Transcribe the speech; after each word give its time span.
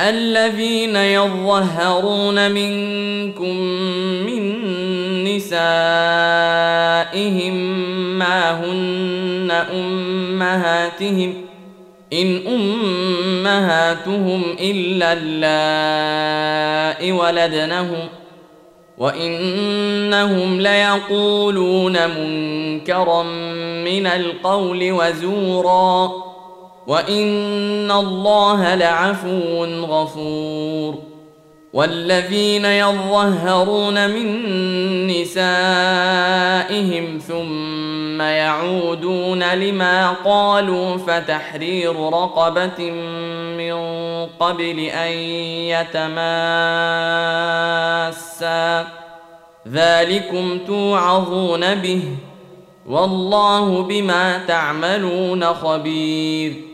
الذين 0.00 0.96
يظهرون 0.96 2.50
منكم 2.50 3.56
من 4.26 4.64
نسائهم 5.24 5.54
ما 8.18 8.64
هن 8.64 9.50
أمهاتهم 9.50 11.34
إن 12.12 12.46
أمهاتهم 12.46 14.42
إلا 14.60 15.12
اللائي 15.12 17.12
ولدنهم 17.12 18.08
وإنهم 18.98 20.60
ليقولون 20.60 22.10
منكرا 22.10 23.22
من 23.84 24.06
القول 24.06 24.92
وزورا. 24.92 26.33
وان 26.86 27.90
الله 27.90 28.74
لعفو 28.74 29.64
غفور 29.64 31.14
والذين 31.74 32.64
يظهرون 32.64 34.10
من 34.10 34.26
نسائهم 35.06 37.18
ثم 37.28 38.20
يعودون 38.20 39.54
لما 39.54 40.10
قالوا 40.10 40.96
فتحرير 40.96 42.00
رقبه 42.00 42.90
من 43.56 43.74
قبل 44.40 44.80
ان 44.80 45.12
يتماسا 45.92 46.36
ذلكم 49.68 50.58
توعظون 50.66 51.74
به 51.74 52.02
والله 52.86 53.82
بما 53.82 54.38
تعملون 54.38 55.44
خبير 55.44 56.73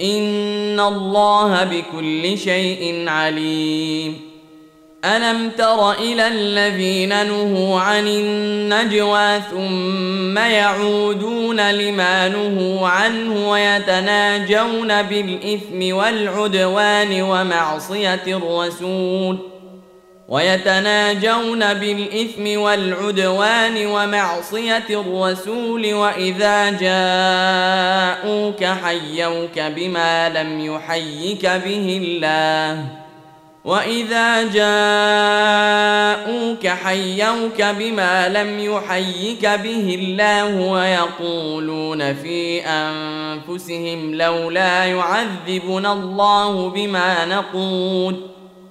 ان 0.00 0.80
الله 0.80 1.64
بكل 1.64 2.38
شيء 2.38 3.08
عليم. 3.08 4.30
الم 5.04 5.50
تر 5.58 5.92
إلى 5.92 6.28
الذين 6.28 7.26
نهوا 7.26 7.80
عن 7.80 8.06
النجوى 8.06 9.40
ثم 9.50 10.38
يعودون 10.38 11.70
لما 11.70 12.28
نهوا 12.28 12.88
عنه 12.88 13.50
ويتناجون 13.50 15.02
بالاثم 15.02 15.96
والعدوان 15.96 17.22
ومعصيه 17.22 18.22
الرسول. 18.26 19.38
ويتناجون 20.30 21.74
بالإثم 21.74 22.60
والعدوان 22.60 23.86
ومعصية 23.86 24.84
الرسول 24.90 25.94
وإذا 25.94 26.70
جاءوك 26.70 28.64
حيوك 28.64 29.58
بما 29.58 30.28
لم 30.28 30.60
يحيك 30.60 31.46
به 31.46 32.00
الله. 32.02 32.84
وإذا 33.64 34.42
جاءوك 34.42 36.66
حيوك 36.66 37.62
بما 37.62 38.28
لم 38.28 38.60
يحيك 38.60 39.46
به 39.46 39.98
الله 40.00 40.70
ويقولون 40.70 42.14
في 42.14 42.62
أنفسهم 42.66 44.14
لولا 44.14 44.84
يعذبنا 44.84 45.92
الله 45.92 46.70
بما 46.70 47.24
نقول. 47.24 48.39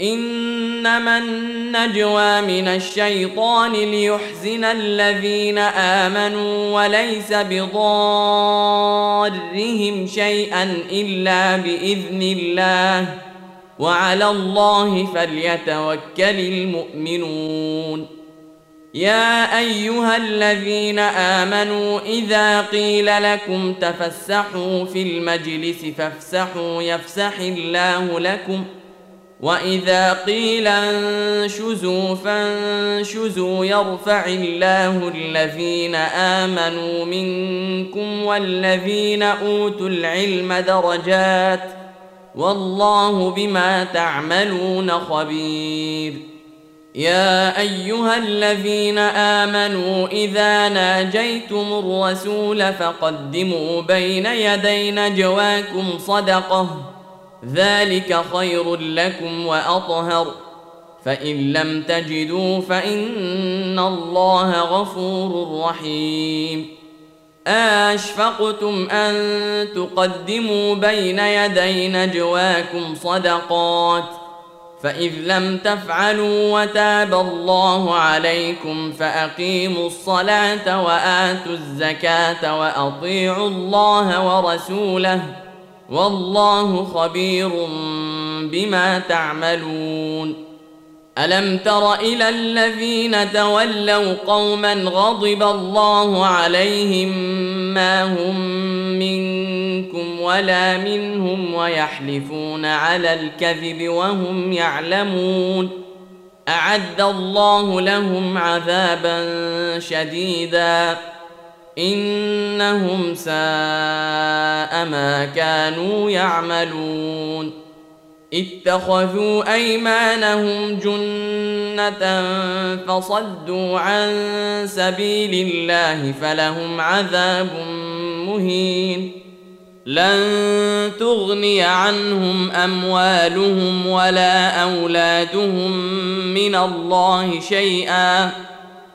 إنما 0.00 1.18
النجوى 1.18 2.40
من 2.40 2.68
الشيطان 2.68 3.72
ليحزن 3.72 4.64
الذين 4.64 5.58
آمنوا 5.58 6.82
وليس 6.82 7.32
بضارهم 7.32 7.76
شيئا 10.06 10.62
إلا 10.90 11.56
بإذن 11.56 12.22
الله. 12.22 13.14
وعلى 13.78 14.30
الله 14.30 15.06
فليتوكل 15.06 16.38
المؤمنون. 16.38 18.06
يا 18.94 19.58
أيها 19.58 20.16
الذين 20.16 20.98
آمنوا 20.98 22.00
إذا 22.00 22.60
قيل 22.60 23.22
لكم 23.22 23.72
تفسحوا 23.72 24.84
في 24.84 25.02
المجلس 25.02 25.84
فافسحوا 25.98 26.82
يفسح 26.82 27.38
الله 27.40 28.20
لكم 28.20 28.64
ۖ. 28.64 28.78
واذا 29.40 30.12
قيل 30.12 30.66
انشزوا 30.66 32.14
فانشزوا 32.14 33.64
يرفع 33.64 34.26
الله 34.26 35.08
الذين 35.14 35.94
امنوا 35.94 37.04
منكم 37.04 38.24
والذين 38.24 39.22
اوتوا 39.22 39.88
العلم 39.88 40.52
درجات 40.52 41.60
والله 42.34 43.30
بما 43.30 43.84
تعملون 43.84 44.90
خبير 44.90 46.14
يا 46.94 47.60
ايها 47.60 48.16
الذين 48.16 48.98
امنوا 48.98 50.08
اذا 50.08 50.68
ناجيتم 50.68 51.66
الرسول 51.72 52.72
فقدموا 52.72 53.82
بين 53.82 54.26
يدي 54.26 54.90
نجواكم 54.90 55.98
صدقه 55.98 56.97
ذلك 57.44 58.20
خير 58.32 58.76
لكم 58.76 59.46
واطهر 59.46 60.34
فان 61.04 61.52
لم 61.52 61.82
تجدوا 61.82 62.60
فان 62.60 63.78
الله 63.78 64.60
غفور 64.60 65.60
رحيم. 65.64 66.78
اشفقتم 67.46 68.90
ان 68.90 69.14
تقدموا 69.74 70.74
بين 70.74 71.18
يدي 71.18 71.88
نجواكم 71.88 72.94
صدقات 72.94 74.04
فاذ 74.82 75.12
لم 75.24 75.58
تفعلوا 75.58 76.62
وتاب 76.62 77.14
الله 77.14 77.94
عليكم 77.94 78.92
فاقيموا 78.92 79.86
الصلاه 79.86 80.84
واتوا 80.84 81.52
الزكاه 81.52 82.58
واطيعوا 82.60 83.48
الله 83.48 84.36
ورسوله 84.36 85.22
والله 85.88 86.84
خبير 86.84 87.50
بما 88.42 88.98
تعملون. 88.98 90.44
ألم 91.18 91.58
تر 91.58 91.94
إلى 91.94 92.28
الذين 92.28 93.32
تولوا 93.32 94.14
قوما 94.26 94.74
غضب 94.74 95.42
الله 95.42 96.26
عليهم 96.26 97.08
ما 97.74 98.04
هم 98.04 98.40
منكم 98.98 100.20
ولا 100.20 100.78
منهم 100.78 101.54
ويحلفون 101.54 102.64
على 102.64 103.14
الكذب 103.14 103.88
وهم 103.88 104.52
يعلمون. 104.52 105.70
أعد 106.48 107.00
الله 107.00 107.80
لهم 107.80 108.38
عذابا 108.38 109.18
شديدا. 109.78 110.98
إنهم 111.78 113.14
ساء 113.14 114.84
ما 114.84 115.28
كانوا 115.36 116.10
يعملون. 116.10 117.52
اتخذوا 118.34 119.54
أيمانهم 119.54 120.78
جنة 120.78 122.22
فصدوا 122.86 123.78
عن 123.78 124.10
سبيل 124.66 125.48
الله 125.48 126.14
فلهم 126.22 126.80
عذاب 126.80 127.48
مهين. 128.26 129.12
لن 129.86 130.92
تغني 131.00 131.62
عنهم 131.62 132.50
أموالهم 132.50 133.86
ولا 133.86 134.62
أولادهم 134.62 135.70
من 136.34 136.54
الله 136.54 137.40
شيئا. 137.40 138.47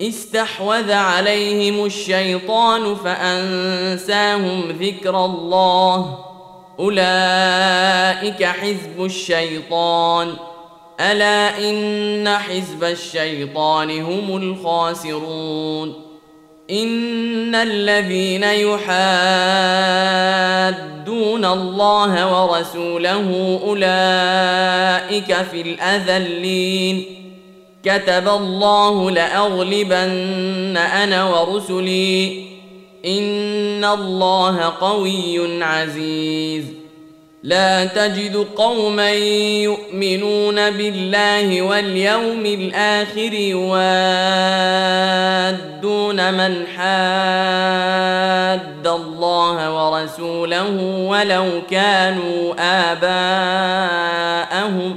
استحوذ 0.00 0.92
عليهم 0.92 1.84
الشيطان 1.84 2.94
فأنساهم 2.94 4.62
ذكر 4.80 5.24
الله. 5.24 6.18
أولئك 6.78 8.44
حزب 8.44 9.04
الشيطان. 9.04 10.34
ألا 11.00 11.70
إن 11.70 12.28
حزب 12.28 12.84
الشيطان 12.84 14.00
هم 14.02 14.36
الخاسرون. 14.36 15.94
إن 16.70 17.54
الذين 17.54 18.44
يحادون 18.44 18.84
الله 21.44 22.42
ورسوله 22.42 23.60
أولئك 23.66 25.34
في 25.34 25.60
الأذلين. 25.60 27.16
كتب 27.84 28.28
الله 28.28 29.10
لأغلبن 29.10 30.76
أنا 30.76 31.24
ورسلي. 31.24 32.46
إن 33.06 33.84
الله 33.84 34.72
قوي 34.80 35.64
عزيز. 35.64 36.64
لا 37.42 37.84
تجد 37.84 38.46
قوما 38.56 39.10
يؤمنون 39.62 40.70
بالله 40.70 41.62
واليوم 41.62 42.46
الآخر 42.46 43.32
يوادون 43.32 43.80
من 46.34 46.66
حاد 46.76 48.00
الله 48.86 49.90
ورسوله 49.90 50.70
ولو 51.08 51.46
كانوا 51.70 52.54
آباءهم 54.52 54.96